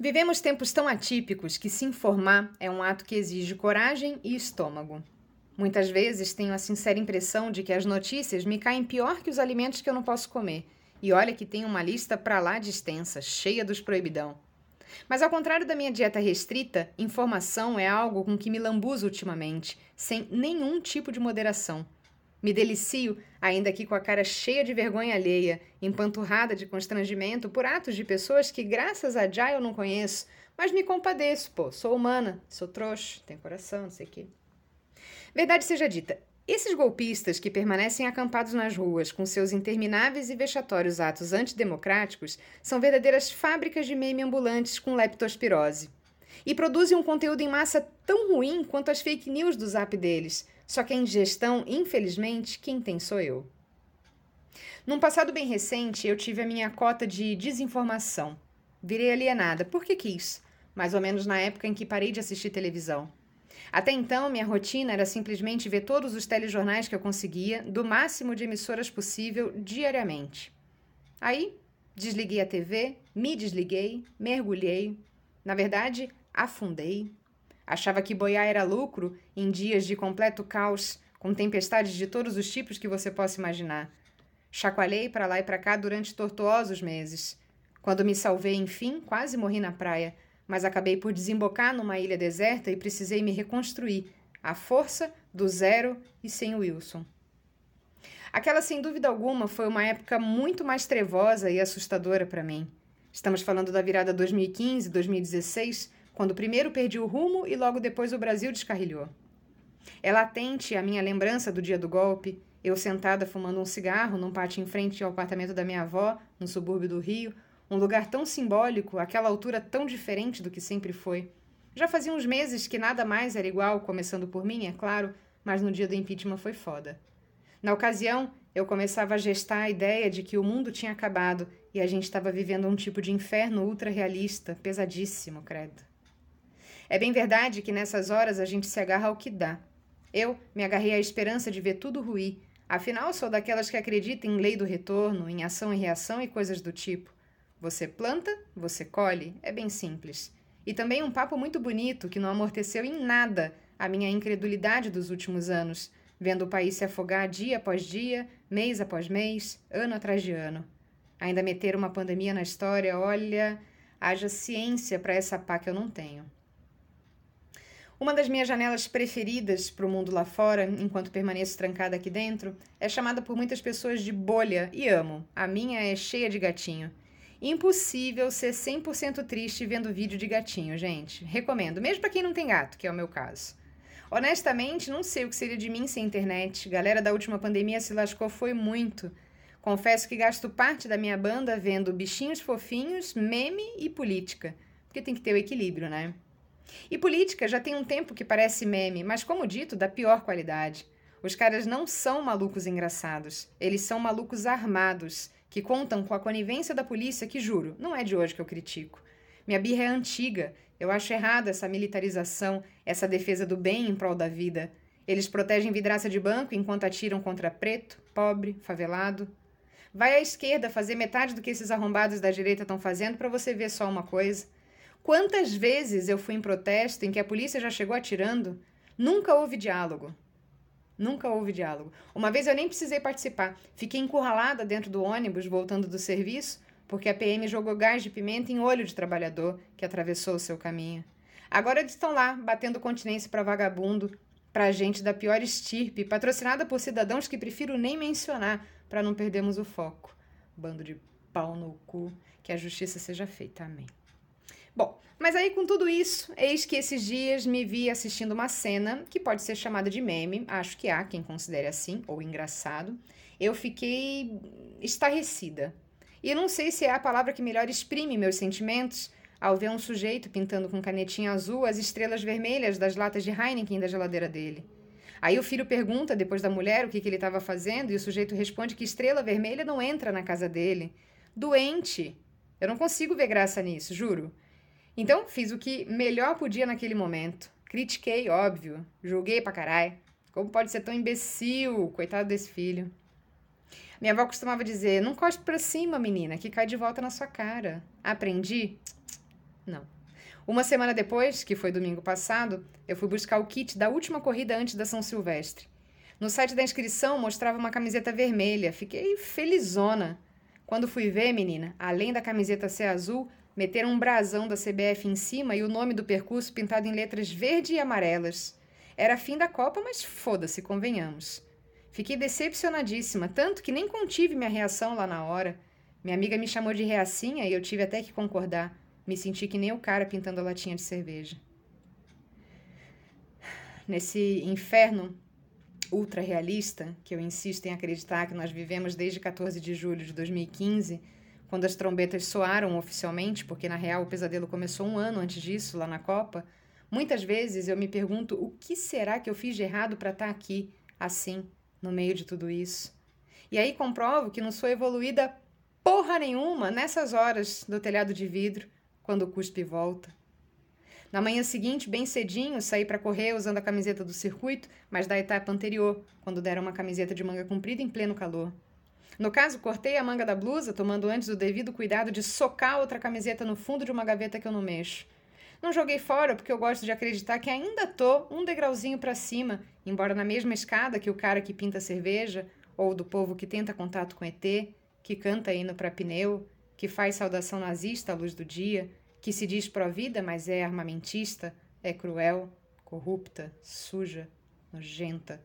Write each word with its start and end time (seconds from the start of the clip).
Vivemos 0.00 0.40
tempos 0.40 0.72
tão 0.72 0.86
atípicos 0.86 1.56
que 1.56 1.68
se 1.68 1.84
informar 1.84 2.52
é 2.60 2.70
um 2.70 2.84
ato 2.84 3.04
que 3.04 3.16
exige 3.16 3.56
coragem 3.56 4.20
e 4.22 4.36
estômago. 4.36 5.02
Muitas 5.56 5.90
vezes 5.90 6.32
tenho 6.32 6.54
a 6.54 6.58
sincera 6.58 7.00
impressão 7.00 7.50
de 7.50 7.64
que 7.64 7.72
as 7.72 7.84
notícias 7.84 8.44
me 8.44 8.58
caem 8.58 8.84
pior 8.84 9.20
que 9.20 9.28
os 9.28 9.40
alimentos 9.40 9.80
que 9.80 9.90
eu 9.90 9.94
não 9.94 10.04
posso 10.04 10.28
comer. 10.28 10.64
E 11.02 11.12
olha 11.12 11.34
que 11.34 11.44
tenho 11.44 11.66
uma 11.66 11.82
lista 11.82 12.16
para 12.16 12.38
lá 12.38 12.60
de 12.60 12.70
extensa, 12.70 13.20
cheia 13.20 13.64
dos 13.64 13.80
proibidão. 13.80 14.38
Mas 15.08 15.20
ao 15.20 15.28
contrário 15.28 15.66
da 15.66 15.74
minha 15.74 15.90
dieta 15.90 16.20
restrita, 16.20 16.88
informação 16.96 17.76
é 17.76 17.88
algo 17.88 18.24
com 18.24 18.38
que 18.38 18.50
me 18.50 18.60
lambuzo 18.60 19.04
ultimamente, 19.04 19.76
sem 19.96 20.28
nenhum 20.30 20.80
tipo 20.80 21.10
de 21.10 21.18
moderação. 21.18 21.84
Me 22.42 22.52
delicio, 22.52 23.18
ainda 23.40 23.72
que 23.72 23.84
com 23.84 23.94
a 23.94 24.00
cara 24.00 24.22
cheia 24.22 24.62
de 24.62 24.72
vergonha 24.72 25.14
alheia, 25.14 25.60
empanturrada 25.82 26.54
de 26.54 26.66
constrangimento 26.66 27.48
por 27.48 27.66
atos 27.66 27.96
de 27.96 28.04
pessoas 28.04 28.50
que, 28.50 28.62
graças 28.62 29.16
a 29.16 29.28
Jai, 29.28 29.54
eu 29.56 29.60
não 29.60 29.74
conheço, 29.74 30.26
mas 30.56 30.72
me 30.72 30.84
compadeço, 30.84 31.50
pô, 31.50 31.72
sou 31.72 31.94
humana, 31.94 32.42
sou 32.48 32.68
trouxa, 32.68 33.20
tenho 33.26 33.40
coração, 33.40 33.82
não 33.82 33.90
sei 33.90 34.06
o 34.06 34.08
quê. 34.08 34.26
Verdade 35.34 35.64
seja 35.64 35.88
dita, 35.88 36.18
esses 36.48 36.72
golpistas 36.72 37.38
que 37.38 37.50
permanecem 37.50 38.06
acampados 38.06 38.54
nas 38.54 38.74
ruas 38.74 39.12
com 39.12 39.26
seus 39.26 39.52
intermináveis 39.52 40.30
e 40.30 40.34
vexatórios 40.34 40.98
atos 40.98 41.34
antidemocráticos 41.34 42.38
são 42.62 42.80
verdadeiras 42.80 43.30
fábricas 43.30 43.86
de 43.86 43.94
meme 43.94 44.22
ambulantes 44.22 44.78
com 44.78 44.94
leptospirose. 44.94 45.90
E 46.48 46.54
produzem 46.54 46.96
um 46.96 47.02
conteúdo 47.04 47.42
em 47.42 47.48
massa 47.48 47.86
tão 48.04 48.32
ruim 48.32 48.64
quanto 48.64 48.90
as 48.90 49.00
fake 49.00 49.30
news 49.30 49.54
do 49.54 49.68
zap 49.68 49.96
deles 49.96 50.48
só 50.68 50.84
que 50.84 50.92
a 50.92 50.96
ingestão, 50.96 51.64
infelizmente, 51.66 52.58
quem 52.58 52.78
tem 52.78 53.00
sou 53.00 53.18
eu. 53.18 53.46
Num 54.86 55.00
passado 55.00 55.32
bem 55.32 55.46
recente, 55.46 56.06
eu 56.06 56.14
tive 56.14 56.42
a 56.42 56.46
minha 56.46 56.68
cota 56.68 57.06
de 57.06 57.34
desinformação. 57.34 58.38
Virei 58.82 59.10
alienada, 59.10 59.64
porque 59.64 59.96
quis, 59.96 60.42
mais 60.74 60.92
ou 60.92 61.00
menos 61.00 61.24
na 61.24 61.40
época 61.40 61.66
em 61.66 61.72
que 61.72 61.86
parei 61.86 62.12
de 62.12 62.20
assistir 62.20 62.50
televisão. 62.50 63.10
Até 63.72 63.92
então, 63.92 64.28
minha 64.28 64.44
rotina 64.44 64.92
era 64.92 65.06
simplesmente 65.06 65.70
ver 65.70 65.80
todos 65.80 66.14
os 66.14 66.26
telejornais 66.26 66.86
que 66.86 66.94
eu 66.94 67.00
conseguia, 67.00 67.62
do 67.62 67.82
máximo 67.82 68.34
de 68.34 68.44
emissoras 68.44 68.90
possível, 68.90 69.50
diariamente. 69.56 70.52
Aí, 71.18 71.56
desliguei 71.94 72.42
a 72.42 72.46
TV, 72.46 72.96
me 73.14 73.34
desliguei, 73.34 74.04
mergulhei, 74.18 74.98
na 75.48 75.54
verdade, 75.54 76.08
afundei, 76.32 77.10
Achava 77.68 78.00
que 78.00 78.14
boiar 78.14 78.46
era 78.46 78.62
lucro 78.62 79.14
em 79.36 79.50
dias 79.50 79.84
de 79.84 79.94
completo 79.94 80.42
caos, 80.42 80.98
com 81.18 81.34
tempestades 81.34 81.92
de 81.92 82.06
todos 82.06 82.38
os 82.38 82.50
tipos 82.50 82.78
que 82.78 82.88
você 82.88 83.10
possa 83.10 83.38
imaginar. 83.38 83.92
Chacoalhei 84.50 85.10
para 85.10 85.26
lá 85.26 85.38
e 85.38 85.42
para 85.42 85.58
cá 85.58 85.76
durante 85.76 86.14
tortuosos 86.14 86.80
meses. 86.80 87.38
Quando 87.82 88.06
me 88.06 88.14
salvei, 88.14 88.54
enfim, 88.54 89.02
quase 89.04 89.36
morri 89.36 89.60
na 89.60 89.70
praia, 89.70 90.14
mas 90.46 90.64
acabei 90.64 90.96
por 90.96 91.12
desembocar 91.12 91.76
numa 91.76 91.98
ilha 91.98 92.16
deserta 92.16 92.70
e 92.70 92.76
precisei 92.76 93.22
me 93.22 93.32
reconstruir, 93.32 94.10
à 94.42 94.54
força 94.54 95.12
do 95.34 95.46
zero 95.46 95.98
e 96.24 96.30
sem 96.30 96.54
Wilson. 96.54 97.04
Aquela, 98.32 98.62
sem 98.62 98.80
dúvida 98.80 99.08
alguma, 99.08 99.46
foi 99.46 99.68
uma 99.68 99.84
época 99.84 100.18
muito 100.18 100.64
mais 100.64 100.86
trevosa 100.86 101.50
e 101.50 101.60
assustadora 101.60 102.24
para 102.24 102.42
mim. 102.42 102.66
Estamos 103.12 103.42
falando 103.42 103.72
da 103.72 103.82
virada 103.82 104.14
2015-2016, 104.14 105.90
quando 106.12 106.34
primeiro 106.34 106.70
perdi 106.70 106.98
o 106.98 107.06
rumo 107.06 107.46
e 107.46 107.56
logo 107.56 107.80
depois 107.80 108.12
o 108.12 108.18
Brasil 108.18 108.52
descarrilhou. 108.52 109.08
É 110.02 110.12
latente 110.12 110.76
a 110.76 110.82
minha 110.82 111.02
lembrança 111.02 111.50
do 111.50 111.62
dia 111.62 111.78
do 111.78 111.88
golpe, 111.88 112.42
eu 112.62 112.76
sentada 112.76 113.24
fumando 113.24 113.60
um 113.60 113.64
cigarro 113.64 114.18
num 114.18 114.32
pátio 114.32 114.62
em 114.62 114.66
frente 114.66 115.02
ao 115.02 115.10
apartamento 115.10 115.54
da 115.54 115.64
minha 115.64 115.82
avó, 115.82 116.18
no 116.38 116.46
subúrbio 116.46 116.88
do 116.88 116.98
Rio, 116.98 117.32
um 117.70 117.76
lugar 117.76 118.10
tão 118.10 118.26
simbólico, 118.26 118.98
aquela 118.98 119.28
altura 119.28 119.60
tão 119.60 119.86
diferente 119.86 120.42
do 120.42 120.50
que 120.50 120.60
sempre 120.60 120.92
foi. 120.92 121.30
Já 121.74 121.86
fazia 121.86 122.12
uns 122.12 122.26
meses 122.26 122.66
que 122.66 122.78
nada 122.78 123.04
mais 123.04 123.36
era 123.36 123.46
igual, 123.46 123.80
começando 123.80 124.26
por 124.26 124.44
mim, 124.44 124.66
é 124.66 124.72
claro, 124.72 125.14
mas 125.44 125.62
no 125.62 125.70
dia 125.70 125.86
do 125.86 125.94
impeachment 125.94 126.36
foi 126.36 126.52
foda. 126.52 127.00
Na 127.62 127.72
ocasião, 127.72 128.32
eu 128.54 128.66
começava 128.66 129.14
a 129.14 129.18
gestar 129.18 129.62
a 129.62 129.70
ideia 129.70 130.10
de 130.10 130.22
que 130.22 130.36
o 130.36 130.42
mundo 130.42 130.72
tinha 130.72 130.92
acabado 130.92 131.46
e 131.72 131.80
a 131.80 131.86
gente 131.86 132.04
estava 132.04 132.32
vivendo 132.32 132.66
um 132.66 132.76
tipo 132.76 133.02
de 133.02 133.12
inferno 133.12 133.64
ultra 133.64 133.90
realista, 133.90 134.58
pesadíssimo, 134.62 135.42
credo. 135.42 135.82
É 136.88 136.98
bem 136.98 137.12
verdade 137.12 137.60
que 137.60 137.72
nessas 137.72 138.08
horas 138.08 138.40
a 138.40 138.44
gente 138.44 138.66
se 138.66 138.80
agarra 138.80 139.08
ao 139.08 139.16
que 139.16 139.30
dá. 139.30 139.60
Eu 140.12 140.38
me 140.54 140.64
agarrei 140.64 140.94
à 140.94 140.98
esperança 140.98 141.50
de 141.50 141.60
ver 141.60 141.74
tudo 141.74 142.00
ruir. 142.00 142.38
Afinal, 142.66 143.12
sou 143.12 143.28
daquelas 143.28 143.68
que 143.68 143.76
acreditam 143.76 144.30
em 144.30 144.40
lei 144.40 144.56
do 144.56 144.64
retorno, 144.64 145.28
em 145.28 145.44
ação 145.44 145.72
e 145.72 145.76
reação 145.76 146.20
e 146.20 146.26
coisas 146.26 146.60
do 146.60 146.72
tipo. 146.72 147.12
Você 147.60 147.86
planta, 147.86 148.34
você 148.56 148.84
colhe. 148.84 149.34
É 149.42 149.52
bem 149.52 149.68
simples. 149.68 150.32
E 150.66 150.72
também 150.72 151.02
um 151.02 151.10
papo 151.10 151.36
muito 151.36 151.60
bonito 151.60 152.08
que 152.08 152.18
não 152.18 152.30
amorteceu 152.30 152.84
em 152.84 153.02
nada 153.04 153.54
a 153.78 153.88
minha 153.88 154.10
incredulidade 154.10 154.90
dos 154.90 155.10
últimos 155.10 155.48
anos, 155.50 155.90
vendo 156.18 156.42
o 156.42 156.48
país 156.48 156.76
se 156.76 156.84
afogar 156.84 157.28
dia 157.28 157.58
após 157.58 157.82
dia, 157.84 158.28
mês 158.50 158.80
após 158.80 159.08
mês, 159.08 159.62
ano 159.70 159.94
atrás 159.94 160.22
de 160.22 160.32
ano. 160.32 160.64
Ainda 161.20 161.42
meter 161.42 161.74
uma 161.74 161.90
pandemia 161.90 162.32
na 162.32 162.42
história, 162.42 162.98
olha, 162.98 163.60
haja 164.00 164.28
ciência 164.28 164.98
para 164.98 165.14
essa 165.14 165.38
pá 165.38 165.58
que 165.58 165.68
eu 165.68 165.74
não 165.74 165.90
tenho. 165.90 166.24
Uma 168.00 168.14
das 168.14 168.28
minhas 168.28 168.46
janelas 168.46 168.86
preferidas 168.86 169.70
para 169.70 169.84
o 169.84 169.88
mundo 169.88 170.12
lá 170.12 170.24
fora, 170.24 170.64
enquanto 170.78 171.10
permaneço 171.10 171.58
trancada 171.58 171.96
aqui 171.96 172.08
dentro, 172.08 172.56
é 172.78 172.88
chamada 172.88 173.20
por 173.20 173.36
muitas 173.36 173.60
pessoas 173.60 174.02
de 174.02 174.12
bolha 174.12 174.70
e 174.72 174.88
amo. 174.88 175.26
A 175.34 175.48
minha 175.48 175.80
é 175.80 175.96
cheia 175.96 176.30
de 176.30 176.38
gatinho. 176.38 176.92
Impossível 177.42 178.30
ser 178.30 178.52
100% 178.52 179.26
triste 179.26 179.66
vendo 179.66 179.92
vídeo 179.92 180.16
de 180.16 180.28
gatinho, 180.28 180.78
gente. 180.78 181.24
Recomendo, 181.24 181.80
mesmo 181.80 182.00
para 182.00 182.10
quem 182.10 182.22
não 182.22 182.32
tem 182.32 182.46
gato, 182.46 182.78
que 182.78 182.86
é 182.86 182.90
o 182.90 182.94
meu 182.94 183.08
caso. 183.08 183.56
Honestamente, 184.10 184.90
não 184.90 185.02
sei 185.02 185.24
o 185.24 185.28
que 185.28 185.36
seria 185.36 185.56
de 185.56 185.68
mim 185.68 185.88
sem 185.88 186.04
internet. 186.04 186.68
Galera 186.68 187.02
da 187.02 187.12
última 187.12 187.38
pandemia 187.38 187.80
se 187.80 187.92
lascou 187.92 188.28
foi 188.28 188.54
muito. 188.54 189.10
Confesso 189.68 190.08
que 190.08 190.16
gasto 190.16 190.48
parte 190.48 190.88
da 190.88 190.96
minha 190.96 191.14
banda 191.14 191.58
vendo 191.58 191.92
bichinhos 191.92 192.40
fofinhos, 192.40 193.12
meme 193.12 193.62
e 193.76 193.90
política. 193.90 194.54
Porque 194.86 195.02
tem 195.02 195.14
que 195.14 195.20
ter 195.20 195.34
o 195.34 195.36
equilíbrio, 195.36 195.90
né? 195.90 196.14
E 196.90 196.96
política 196.96 197.46
já 197.46 197.60
tem 197.60 197.74
um 197.74 197.84
tempo 197.84 198.14
que 198.14 198.24
parece 198.24 198.64
meme, 198.64 199.04
mas 199.04 199.22
como 199.22 199.46
dito, 199.46 199.76
da 199.76 199.86
pior 199.86 200.22
qualidade. 200.22 200.86
Os 201.22 201.34
caras 201.34 201.66
não 201.66 201.86
são 201.86 202.22
malucos 202.22 202.66
engraçados, 202.66 203.46
eles 203.60 203.82
são 203.82 204.00
malucos 204.00 204.46
armados, 204.46 205.30
que 205.50 205.60
contam 205.60 206.02
com 206.02 206.14
a 206.14 206.18
conivência 206.18 206.74
da 206.74 206.82
polícia, 206.82 207.26
que 207.26 207.38
juro, 207.38 207.76
não 207.78 207.94
é 207.94 208.02
de 208.02 208.16
hoje 208.16 208.34
que 208.34 208.40
eu 208.40 208.46
critico. 208.46 209.02
Minha 209.46 209.60
birra 209.60 209.82
é 209.82 209.88
antiga, 209.88 210.54
eu 210.80 210.90
acho 210.90 211.12
errada 211.12 211.50
essa 211.50 211.68
militarização, 211.68 212.64
essa 212.86 213.06
defesa 213.06 213.44
do 213.44 213.54
bem 213.54 213.86
em 213.86 213.94
prol 213.94 214.14
da 214.14 214.28
vida. 214.28 214.72
Eles 215.06 215.28
protegem 215.28 215.70
vidraça 215.72 216.08
de 216.08 216.18
banco 216.18 216.54
enquanto 216.54 216.84
atiram 216.84 217.20
contra 217.20 217.50
preto, 217.50 218.00
pobre, 218.14 218.56
favelado. 218.62 219.28
Vai 219.92 220.14
à 220.14 220.20
esquerda 220.20 220.70
fazer 220.70 220.94
metade 220.94 221.34
do 221.34 221.40
que 221.40 221.50
esses 221.50 221.70
arrombados 221.70 222.20
da 222.20 222.30
direita 222.30 222.62
estão 222.62 222.78
fazendo 222.78 223.16
para 223.16 223.28
você 223.28 223.54
ver 223.54 223.70
só 223.70 223.88
uma 223.88 224.02
coisa. 224.02 224.46
Quantas 225.02 225.54
vezes 225.54 226.08
eu 226.08 226.18
fui 226.18 226.34
em 226.34 226.40
protesto 226.40 227.04
em 227.04 227.10
que 227.10 227.18
a 227.18 227.24
polícia 227.24 227.60
já 227.60 227.70
chegou 227.70 227.96
atirando? 227.96 228.60
Nunca 228.96 229.34
houve 229.34 229.56
diálogo. 229.56 230.14
Nunca 230.96 231.28
houve 231.28 231.52
diálogo. 231.52 231.92
Uma 232.14 232.30
vez 232.30 232.46
eu 232.46 232.54
nem 232.54 232.68
precisei 232.68 233.00
participar. 233.00 233.58
Fiquei 233.76 234.00
encurralada 234.00 234.64
dentro 234.64 234.90
do 234.90 235.02
ônibus 235.02 235.46
voltando 235.46 235.86
do 235.86 235.98
serviço 235.98 236.60
porque 236.88 237.08
a 237.10 237.14
PM 237.14 237.46
jogou 237.46 237.76
gás 237.76 238.02
de 238.02 238.08
pimenta 238.08 238.50
em 238.50 238.58
olho 238.58 238.84
de 238.84 238.94
trabalhador 238.94 239.60
que 239.76 239.84
atravessou 239.84 240.34
o 240.34 240.40
seu 240.40 240.56
caminho. 240.56 241.04
Agora 241.50 241.80
eles 241.80 241.92
estão 241.92 242.12
lá, 242.12 242.32
batendo 242.32 242.80
continência 242.80 243.28
para 243.28 243.42
vagabundo, 243.42 244.18
para 244.52 244.72
gente 244.72 245.02
da 245.02 245.12
pior 245.12 245.42
estirpe, 245.42 246.04
patrocinada 246.04 246.64
por 246.64 246.80
cidadãos 246.80 247.28
que 247.28 247.36
prefiro 247.36 247.76
nem 247.76 247.96
mencionar 247.96 248.66
para 248.88 249.02
não 249.02 249.14
perdermos 249.14 249.58
o 249.58 249.64
foco. 249.64 250.16
Bando 250.56 250.82
de 250.82 250.96
pau 251.32 251.54
no 251.54 251.74
cu, 251.86 252.12
que 252.42 252.52
a 252.52 252.56
justiça 252.56 252.98
seja 252.98 253.26
feita. 253.26 253.64
Amém. 253.64 253.86
Bom, 254.74 254.98
mas 255.18 255.34
aí 255.34 255.50
com 255.50 255.66
tudo 255.66 255.88
isso, 255.88 256.32
eis 256.36 256.64
que 256.64 256.76
esses 256.76 257.04
dias 257.04 257.44
me 257.44 257.64
vi 257.64 257.90
assistindo 257.90 258.32
uma 258.32 258.48
cena 258.48 259.04
que 259.10 259.18
pode 259.18 259.42
ser 259.42 259.56
chamada 259.56 259.90
de 259.90 260.00
meme, 260.00 260.44
acho 260.46 260.76
que 260.76 260.88
há 260.88 261.02
quem 261.04 261.22
considere 261.22 261.66
assim, 261.66 262.02
ou 262.06 262.22
engraçado. 262.22 262.96
Eu 263.40 263.54
fiquei 263.54 264.40
estarrecida. 264.80 265.74
E 266.22 266.34
não 266.34 266.48
sei 266.48 266.70
se 266.72 266.84
é 266.84 266.90
a 266.90 266.98
palavra 266.98 267.32
que 267.32 267.42
melhor 267.42 267.68
exprime 267.68 268.16
meus 268.16 268.36
sentimentos 268.36 269.10
ao 269.40 269.56
ver 269.56 269.70
um 269.70 269.78
sujeito 269.78 270.30
pintando 270.30 270.68
com 270.68 270.82
canetinha 270.82 271.32
azul 271.32 271.64
as 271.64 271.78
estrelas 271.78 272.22
vermelhas 272.22 272.78
das 272.78 272.96
latas 272.96 273.22
de 273.22 273.30
Heineken 273.30 273.78
da 273.78 273.86
geladeira 273.86 274.28
dele. 274.28 274.64
Aí 275.20 275.38
o 275.38 275.42
filho 275.42 275.66
pergunta 275.66 276.14
depois 276.14 276.42
da 276.42 276.50
mulher 276.50 276.84
o 276.84 276.88
que, 276.88 277.00
que 277.00 277.08
ele 277.08 277.16
estava 277.16 277.40
fazendo 277.40 277.90
e 277.90 277.96
o 277.96 278.00
sujeito 278.00 278.34
responde 278.34 278.74
que 278.74 278.84
estrela 278.84 279.22
vermelha 279.22 279.64
não 279.64 279.80
entra 279.82 280.12
na 280.12 280.22
casa 280.22 280.48
dele. 280.48 280.94
Doente! 281.34 282.16
Eu 282.60 282.68
não 282.68 282.76
consigo 282.76 283.14
ver 283.14 283.28
graça 283.28 283.62
nisso, 283.62 283.94
juro. 283.94 284.32
Então, 284.96 285.28
fiz 285.28 285.52
o 285.52 285.58
que 285.58 285.84
melhor 285.84 286.36
podia 286.36 286.66
naquele 286.66 286.94
momento. 286.94 287.50
Critiquei, 287.66 288.28
óbvio. 288.28 288.84
Julguei 289.02 289.40
pra 289.40 289.52
caralho. 289.52 289.92
Como 290.32 290.50
pode 290.50 290.70
ser 290.70 290.80
tão 290.80 290.92
imbecil? 290.92 291.88
Coitado 291.90 292.28
desse 292.28 292.50
filho. 292.50 292.90
Minha 294.00 294.12
avó 294.12 294.26
costumava 294.26 294.64
dizer: 294.64 295.00
não 295.00 295.14
corte 295.14 295.38
pra 295.38 295.58
cima, 295.58 295.98
menina, 295.98 296.38
que 296.38 296.50
cai 296.50 296.66
de 296.66 296.76
volta 296.76 297.00
na 297.00 297.10
sua 297.10 297.26
cara. 297.26 297.82
Aprendi? 298.02 298.78
Não. 299.66 299.86
Uma 300.48 300.64
semana 300.64 300.94
depois, 300.94 301.44
que 301.44 301.54
foi 301.54 301.70
domingo 301.70 302.00
passado, 302.00 302.66
eu 302.88 302.96
fui 302.96 303.06
buscar 303.06 303.38
o 303.38 303.44
kit 303.44 303.76
da 303.76 303.90
última 303.90 304.18
corrida 304.18 304.56
antes 304.56 304.76
da 304.76 304.86
São 304.86 305.02
Silvestre. 305.02 305.68
No 306.18 306.30
site 306.30 306.54
da 306.54 306.62
inscrição 306.62 307.18
mostrava 307.18 307.58
uma 307.58 307.70
camiseta 307.70 308.10
vermelha. 308.10 308.72
Fiquei 308.72 309.18
felizona. 309.18 310.18
Quando 310.64 310.88
fui 310.88 311.10
ver, 311.10 311.34
menina, 311.34 311.76
além 311.78 312.14
da 312.14 312.22
camiseta 312.22 312.66
ser 312.66 312.84
azul, 312.84 313.28
meteram 313.54 313.90
um 313.90 313.98
brasão 313.98 314.48
da 314.48 314.54
CBF 314.54 315.06
em 315.06 315.14
cima 315.14 315.54
e 315.54 315.62
o 315.62 315.68
nome 315.68 315.92
do 315.92 316.02
percurso 316.02 316.50
pintado 316.50 316.88
em 316.88 316.94
letras 316.94 317.30
verde 317.30 317.74
e 317.74 317.78
amarelas. 317.78 318.58
Era 318.96 319.18
fim 319.18 319.36
da 319.36 319.48
Copa, 319.48 319.82
mas 319.84 320.02
foda-se, 320.02 320.62
convenhamos. 320.62 321.42
Fiquei 321.92 322.16
decepcionadíssima, 322.16 323.28
tanto 323.28 323.62
que 323.62 323.70
nem 323.70 323.86
contive 323.86 324.34
minha 324.34 324.48
reação 324.48 324.94
lá 324.94 325.06
na 325.06 325.26
hora. 325.26 325.60
Minha 326.02 326.16
amiga 326.16 326.38
me 326.38 326.48
chamou 326.48 326.72
de 326.72 326.84
reacinha 326.84 327.44
e 327.44 327.52
eu 327.52 327.60
tive 327.60 327.82
até 327.82 328.02
que 328.02 328.14
concordar. 328.14 328.87
Me 329.08 329.16
senti 329.16 329.48
que 329.48 329.56
nem 329.56 329.72
o 329.72 329.78
cara 329.78 330.04
pintando 330.04 330.38
a 330.38 330.44
latinha 330.44 330.76
de 330.76 330.82
cerveja. 330.82 331.40
Nesse 333.86 334.42
inferno 334.44 335.16
ultra 335.90 336.20
realista, 336.20 336.94
que 337.02 337.14
eu 337.14 337.18
insisto 337.18 337.64
em 337.64 337.72
acreditar 337.72 338.26
que 338.26 338.34
nós 338.34 338.50
vivemos 338.50 338.94
desde 338.94 339.18
14 339.18 339.62
de 339.62 339.74
julho 339.74 340.04
de 340.04 340.12
2015, 340.12 341.00
quando 341.48 341.64
as 341.64 341.74
trombetas 341.74 342.26
soaram 342.26 342.76
oficialmente, 342.76 343.46
porque 343.46 343.66
na 343.66 343.76
real 343.76 344.02
o 344.02 344.06
pesadelo 344.06 344.46
começou 344.46 344.86
um 344.86 344.98
ano 344.98 345.20
antes 345.20 345.40
disso, 345.40 345.78
lá 345.78 345.86
na 345.86 345.98
Copa, 345.98 346.44
muitas 346.90 347.22
vezes 347.22 347.66
eu 347.66 347.78
me 347.78 347.88
pergunto 347.88 348.34
o 348.34 348.50
que 348.60 348.76
será 348.76 349.18
que 349.18 349.30
eu 349.30 349.34
fiz 349.34 349.56
de 349.56 349.62
errado 349.62 349.96
para 349.96 350.10
estar 350.10 350.26
tá 350.26 350.30
aqui, 350.30 350.70
assim, 351.00 351.46
no 351.80 351.90
meio 351.90 352.12
de 352.12 352.26
tudo 352.26 352.50
isso. 352.50 352.94
E 353.50 353.56
aí 353.56 353.72
comprovo 353.72 354.30
que 354.30 354.42
não 354.42 354.52
sou 354.52 354.68
evoluída 354.68 355.34
porra 355.82 356.18
nenhuma 356.18 356.70
nessas 356.70 357.14
horas 357.14 357.64
do 357.66 357.80
telhado 357.80 358.12
de 358.12 358.26
vidro, 358.26 358.68
quando 359.08 359.22
o 359.22 359.28
cuspe 359.28 359.64
volta. 359.64 360.14
Na 361.10 361.22
manhã 361.22 361.42
seguinte, 361.42 361.88
bem 361.88 362.04
cedinho, 362.04 362.60
saí 362.60 362.84
para 362.84 362.98
correr 362.98 363.34
usando 363.34 363.56
a 363.56 363.62
camiseta 363.62 364.04
do 364.04 364.12
circuito, 364.12 364.68
mas 364.90 365.06
da 365.06 365.18
etapa 365.18 365.50
anterior, 365.50 366.04
quando 366.20 366.42
deram 366.42 366.60
uma 366.60 366.74
camiseta 366.74 367.14
de 367.14 367.24
manga 367.24 367.42
comprida 367.42 367.80
em 367.80 367.88
pleno 367.88 368.14
calor. 368.14 368.52
No 369.18 369.30
caso, 369.30 369.60
cortei 369.60 369.96
a 369.96 370.04
manga 370.04 370.26
da 370.26 370.34
blusa, 370.34 370.74
tomando 370.74 371.08
antes 371.08 371.30
o 371.30 371.36
devido 371.36 371.72
cuidado 371.72 372.12
de 372.12 372.22
socar 372.22 372.80
outra 372.80 372.98
camiseta 372.98 373.46
no 373.46 373.56
fundo 373.56 373.82
de 373.82 373.90
uma 373.90 374.04
gaveta 374.04 374.38
que 374.38 374.46
eu 374.46 374.52
não 374.52 374.60
mexo. 374.60 375.06
Não 375.62 375.72
joguei 375.72 375.98
fora 375.98 376.36
porque 376.36 376.52
eu 376.52 376.58
gosto 376.58 376.84
de 376.84 376.92
acreditar 376.92 377.38
que 377.38 377.48
ainda 377.48 377.86
tô 377.86 378.26
um 378.30 378.44
degrauzinho 378.44 378.98
para 378.98 379.14
cima, 379.14 379.62
embora 379.86 380.14
na 380.14 380.22
mesma 380.22 380.52
escada 380.52 381.00
que 381.00 381.08
o 381.08 381.14
cara 381.14 381.40
que 381.40 381.54
pinta 381.54 381.80
cerveja, 381.80 382.46
ou 382.76 382.94
do 382.94 383.06
povo 383.06 383.34
que 383.34 383.46
tenta 383.46 383.72
contato 383.72 384.14
com 384.14 384.26
ET, 384.26 384.68
que 385.02 385.16
canta 385.16 385.54
hino 385.54 385.74
para 385.74 385.90
pneu, 385.90 386.46
que 386.78 386.86
faz 386.86 387.16
saudação 387.16 387.58
nazista 387.58 388.12
à 388.12 388.14
luz 388.14 388.32
do 388.32 388.44
dia, 388.44 388.88
que 389.20 389.32
se 389.32 389.46
diz 389.46 389.68
pró-vida, 389.68 390.22
mas 390.22 390.48
é 390.48 390.64
armamentista, 390.64 391.54
é 391.82 391.92
cruel, 391.92 392.48
corrupta, 392.84 393.52
suja, 393.62 394.28
nojenta, 394.72 395.42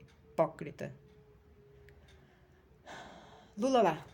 hipócrita. 0.00 0.94
Lula 3.56 3.82
lá. 3.82 4.06